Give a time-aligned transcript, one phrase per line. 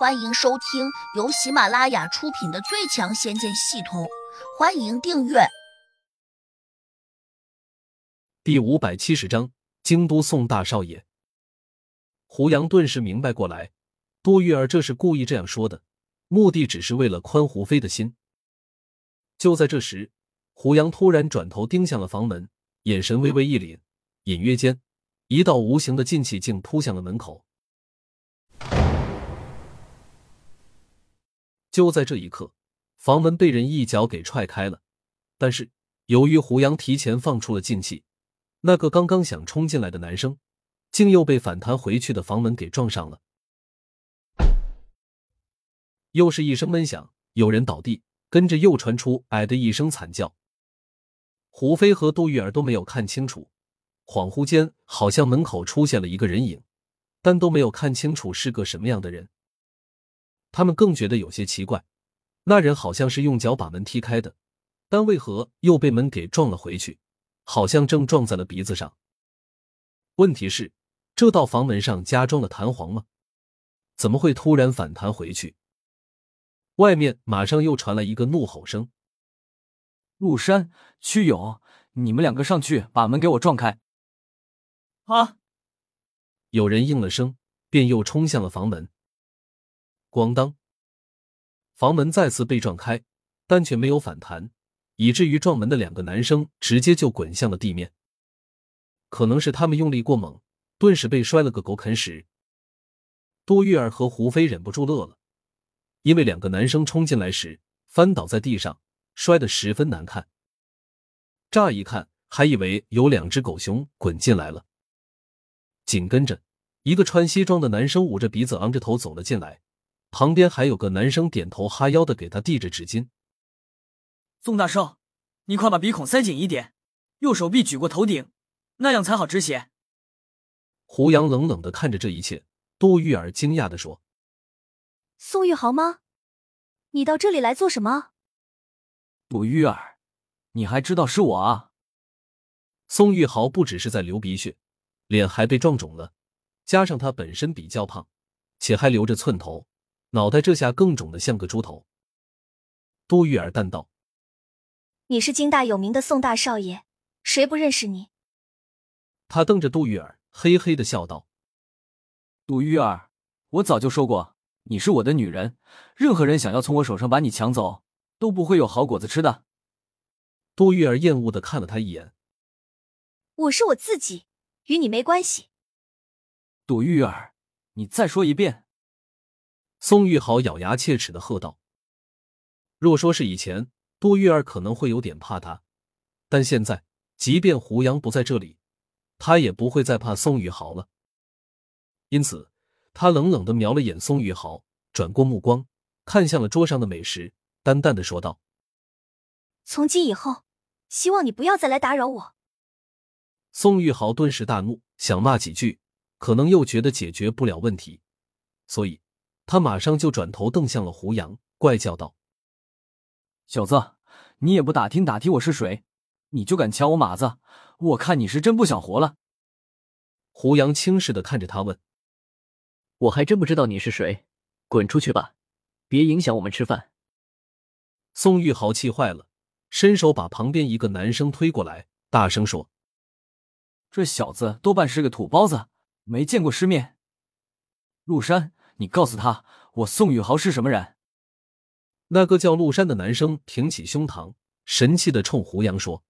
[0.00, 4.04] 欢迎收听由喜马拉雅出品的《最强仙剑系统》，
[4.58, 5.40] 欢迎订阅。
[8.42, 9.52] 第五百七十章，
[9.82, 11.04] 京都宋大少爷。
[12.24, 13.72] 胡杨顿时明白过来，
[14.22, 15.82] 杜玉儿这是故意这样说的，
[16.28, 18.16] 目的只是为了宽胡飞的心。
[19.36, 20.10] 就在这时，
[20.54, 22.48] 胡杨突然转头盯向了房门，
[22.84, 23.78] 眼神微微一凛，
[24.24, 24.80] 隐约间，
[25.26, 27.44] 一道无形的劲气竟扑向了门口。
[31.70, 32.52] 就在这一刻，
[32.96, 34.82] 房门被人一脚给踹开了。
[35.38, 35.70] 但是
[36.06, 38.04] 由于胡杨提前放出了劲气，
[38.60, 40.38] 那个刚刚想冲进来的男生，
[40.90, 43.20] 竟又被反弹回去的房门给撞上了。
[46.12, 50.34] 又是一声闷响，有人倒地，跟着又传出“哎”的一声惨叫。
[51.50, 53.48] 胡飞和杜玉儿都没有看清楚，
[54.04, 56.62] 恍惚间好像门口出现了一个人影，
[57.22, 59.28] 但都没有看清楚是个什么样的人。
[60.52, 61.84] 他们更觉得有些奇怪，
[62.44, 64.34] 那人好像是用脚把门踢开的，
[64.88, 66.98] 但为何又被门给撞了回去？
[67.44, 68.96] 好像正撞在了鼻子上。
[70.16, 70.72] 问题是，
[71.16, 73.06] 这道房门上加装了弹簧吗？
[73.96, 75.56] 怎么会突然反弹回去？
[76.76, 78.90] 外面马上又传来一个怒吼声
[80.16, 80.70] ：“陆山、
[81.00, 81.60] 屈勇，
[81.92, 83.78] 你们两个上去把门给我撞开！”
[85.04, 85.36] 啊！
[86.50, 87.36] 有人应了声，
[87.68, 88.88] 便又冲向了房门。
[90.10, 90.56] 咣当！
[91.74, 93.04] 房门再次被撞开，
[93.46, 94.50] 但却没有反弹，
[94.96, 97.92] 以至于撞门的两个男生直接就滚向了地面。
[99.08, 100.40] 可能是他们用力过猛，
[100.78, 102.26] 顿时被摔了个狗啃屎。
[103.44, 105.18] 多玉儿和胡飞忍不住乐了，
[106.02, 108.80] 因为两个男生冲进来时翻倒在地上，
[109.14, 110.28] 摔得十分难看。
[111.50, 114.66] 乍一看还以为有两只狗熊滚进来了。
[115.86, 116.42] 紧跟着，
[116.82, 119.62] 一个穿西装的男生捂着鼻子，昂着头走了进来。
[120.10, 123.08] 旁边还有个男生点头哈腰的给他递着纸巾。
[124.42, 124.98] 宋大少，
[125.44, 126.74] 你快把鼻孔塞紧一点，
[127.18, 128.30] 右手臂举过头顶，
[128.76, 129.70] 那样才好止血。
[130.84, 132.44] 胡杨冷冷的看着这一切，
[132.78, 134.02] 杜玉儿惊讶的说
[135.16, 136.00] ：“宋玉豪吗？
[136.90, 138.10] 你到这里来做什么？”
[139.28, 139.98] 杜玉儿，
[140.52, 141.70] 你还知道是我啊？
[142.88, 144.56] 宋玉豪不只是在流鼻血，
[145.06, 146.12] 脸还被撞肿了，
[146.64, 148.08] 加上他本身比较胖，
[148.58, 149.68] 且还留着寸头。
[150.10, 151.86] 脑袋这下更肿的像个猪头。
[153.06, 153.88] 杜玉儿淡道
[155.08, 156.84] ：“你是京大有名的宋大少爷，
[157.22, 158.08] 谁不认识你？”
[159.28, 161.28] 他瞪着杜玉儿，嘿嘿的笑道
[162.46, 163.10] ：“杜玉儿，
[163.50, 165.56] 我早就说过，你是我的女人，
[165.94, 167.84] 任何人想要从我手上把你抢走，
[168.18, 169.44] 都不会有好果子吃的。”
[170.56, 172.12] 杜玉儿厌恶的看了他一眼
[173.36, 174.26] ：“我是我自己，
[174.66, 175.50] 与你没关系。”
[176.66, 177.34] 杜玉儿，
[177.74, 178.66] 你再说一遍。
[179.80, 181.58] 宋玉豪咬牙切齿的喝道
[182.78, 185.62] ：“若说是以前，杜玉儿可能会有点怕他，
[186.28, 186.84] 但现在，
[187.16, 188.58] 即便胡杨不在这里，
[189.18, 190.88] 他也不会再怕宋玉豪了。
[192.10, 192.50] 因此，
[192.92, 195.66] 他冷冷的瞄了眼宋玉豪，转过目光，
[196.04, 197.32] 看向了桌上的美食，
[197.62, 198.38] 淡淡的说道
[199.64, 200.44] ：‘从今以后，
[200.90, 202.34] 希望你不要再来打扰我。’
[203.50, 205.80] 宋玉豪顿时大怒，想骂几句，
[206.18, 208.02] 可能又觉得解决不了问题，
[208.66, 209.00] 所以。”
[209.50, 212.14] 他马上就转头瞪向了胡杨，怪叫道
[213.48, 213.96] ：“小子，
[214.38, 215.82] 你也不打听打听我是谁，
[216.28, 217.38] 你就敢抢我马子？
[217.80, 219.16] 我看你是真不想活了。”
[220.30, 221.80] 胡杨轻视的看着他问
[222.98, 224.24] ：“我还真不知道你是谁，
[224.68, 225.34] 滚出去吧，
[225.88, 226.92] 别影响我们吃饭。”
[228.14, 229.26] 宋玉豪气坏了，
[229.68, 232.70] 伸手把旁边一个男生推过来，大声说
[233.90, 235.66] ：“这小子多半是个土包子，
[236.04, 236.96] 没见过世面。”
[238.06, 238.52] 陆山。
[238.80, 240.96] 你告诉他，我宋宇豪是什么人？
[242.08, 246.02] 那个叫陆山的男生挺起胸膛，神气的冲胡杨说：“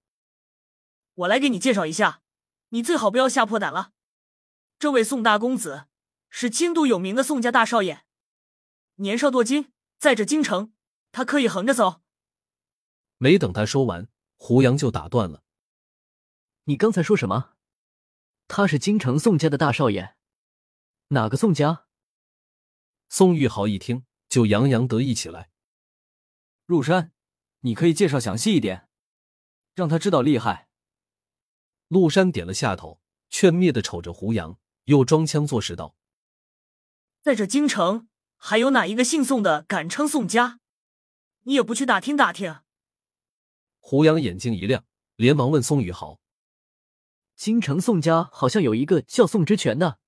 [1.15, 2.23] 我来给你介绍一下，
[2.69, 3.91] 你最好不要吓破胆了。
[4.79, 5.87] 这位宋大公子
[6.29, 8.05] 是京都有名的宋家大少爷，
[8.97, 10.73] 年少多金，在这京城，
[11.11, 12.03] 他可以横着走。”
[13.19, 14.07] 没等他说完，
[14.37, 15.43] 胡杨就打断了
[16.65, 17.55] ：“你刚才说什么？
[18.47, 20.15] 他是京城宋家的大少爷？
[21.09, 21.87] 哪个宋家？”
[23.13, 25.51] 宋玉豪一听，就洋洋得意起来。
[26.65, 27.13] 入山，
[27.63, 28.89] 你可以介绍详细一点，
[29.75, 30.69] 让他知道厉害。
[31.89, 35.97] 陆山点了下头，劝灭的瞅着胡杨，又装腔作势道
[37.21, 40.61] ：“在这京城，还有哪一个姓宋的敢称宋家？
[41.43, 42.61] 你也不去打听打听？”
[43.81, 44.85] 胡杨眼睛一亮，
[45.17, 46.21] 连忙问宋玉豪
[47.35, 49.99] ：“京城宋家好像有一个叫宋之权的，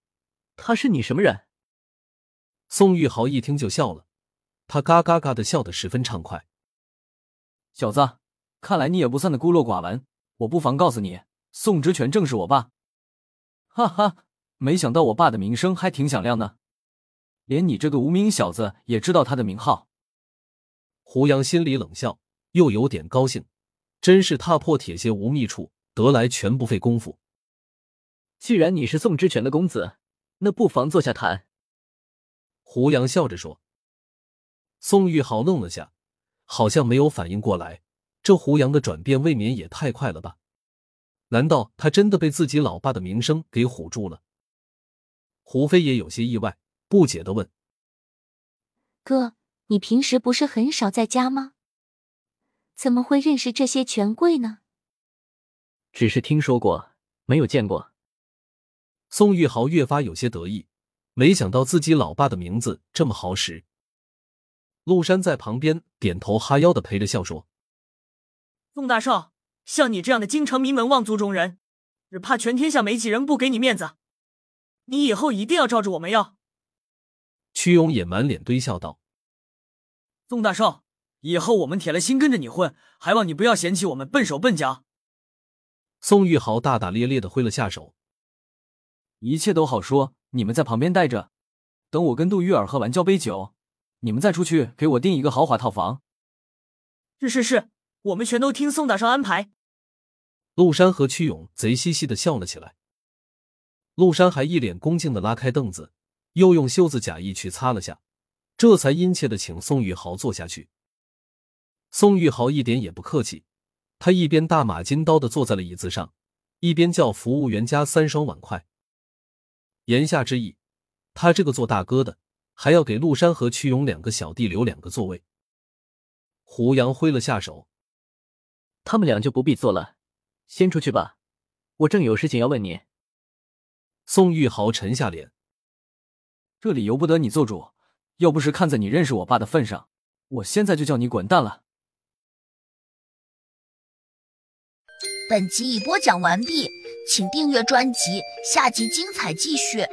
[0.55, 1.47] 他是你什么人？”
[2.75, 4.07] 宋玉豪一听就笑了，
[4.67, 6.47] 他嘎嘎嘎的笑得十分畅快。
[7.75, 8.17] 小子，
[8.63, 10.07] 看来你也不算的孤陋寡闻。
[10.39, 11.21] 我不妨告诉你，
[11.51, 12.71] 宋之权正是我爸。
[13.67, 14.25] 哈哈，
[14.57, 16.57] 没想到我爸的名声还挺响亮呢，
[17.45, 19.87] 连你这个无名小子也知道他的名号。
[21.03, 22.21] 胡杨心里冷笑，
[22.53, 23.45] 又有点高兴，
[24.01, 27.19] 真是踏破铁鞋无觅处，得来全不费工夫。
[28.39, 29.99] 既然你是宋之权的公子，
[30.39, 31.47] 那不妨坐下谈。
[32.73, 33.61] 胡杨笑着说。
[34.81, 35.93] 宋玉豪愣了下，
[36.45, 37.83] 好像没有反应过来，
[38.23, 40.39] 这胡杨的转变未免也太快了吧？
[41.29, 44.23] 难道他真的被自己老爸的名声给唬住了？
[45.43, 46.57] 胡飞也有些意外，
[46.89, 47.51] 不解的问
[49.05, 49.37] ：“哥，
[49.67, 51.53] 你平时不是很少在家吗？
[52.75, 54.61] 怎么会认识这些权贵呢？”
[55.93, 56.93] 只是听说过，
[57.27, 57.93] 没有见过。
[59.11, 60.67] 宋玉豪越发有些得意，
[61.15, 63.65] 没想到自己老爸的名字这么好使。
[64.85, 67.47] 陆山在旁边点头哈腰的陪着笑说
[68.75, 69.33] ：“宋大少，
[69.65, 71.59] 像你这样的京城名门望族中人，
[72.11, 73.97] 只怕全天下没几人不给你面子。
[74.87, 76.37] 你以后一定要照着我们要。”
[77.55, 78.99] 屈勇也满脸堆笑道
[80.29, 80.83] ：“宋大少，
[81.21, 84.85] 以后我们铁了心跟着你混，还望你不要嫌弃我们笨手笨脚。”
[86.01, 87.95] 宋玉豪大大咧咧的挥了下手。
[89.21, 91.31] 一切都好说，你们在旁边待着，
[91.91, 93.55] 等我跟杜玉儿喝完交杯酒，
[94.01, 96.03] 你们再出去给我订一个豪华套房。
[97.21, 97.71] 是是是，
[98.03, 99.53] 我们全都听宋大少安排。
[100.55, 102.77] 陆山和屈勇贼兮兮的笑了起来。
[103.95, 105.93] 陆山还一脸恭敬的拉开凳子，
[106.33, 108.01] 又用袖子假意去擦了下，
[108.57, 110.71] 这才殷切的请宋玉豪坐下去。
[111.91, 113.45] 宋玉豪一点也不客气，
[113.99, 116.15] 他一边大马金刀的坐在了椅子上，
[116.61, 118.67] 一边叫服务员加三双碗筷。
[119.93, 120.57] 言下之意，
[121.13, 122.19] 他这个做大哥的
[122.55, 125.23] 还要给陆山和屈勇两个小弟留两个座位。
[126.45, 127.69] 胡杨挥了下手，
[128.85, 129.97] 他们俩就不必坐了，
[130.47, 131.19] 先出去吧，
[131.77, 132.81] 我正有事情要问你。
[134.07, 135.31] 宋玉豪沉下脸，
[136.59, 137.73] 这里由不得你做主，
[138.17, 139.91] 要不是看在你认识我爸的份上，
[140.29, 141.63] 我现在就叫你滚蛋了。
[145.29, 146.82] 本集已播讲完毕。
[147.07, 148.23] 请订阅专辑，
[148.55, 149.87] 下集精彩继续。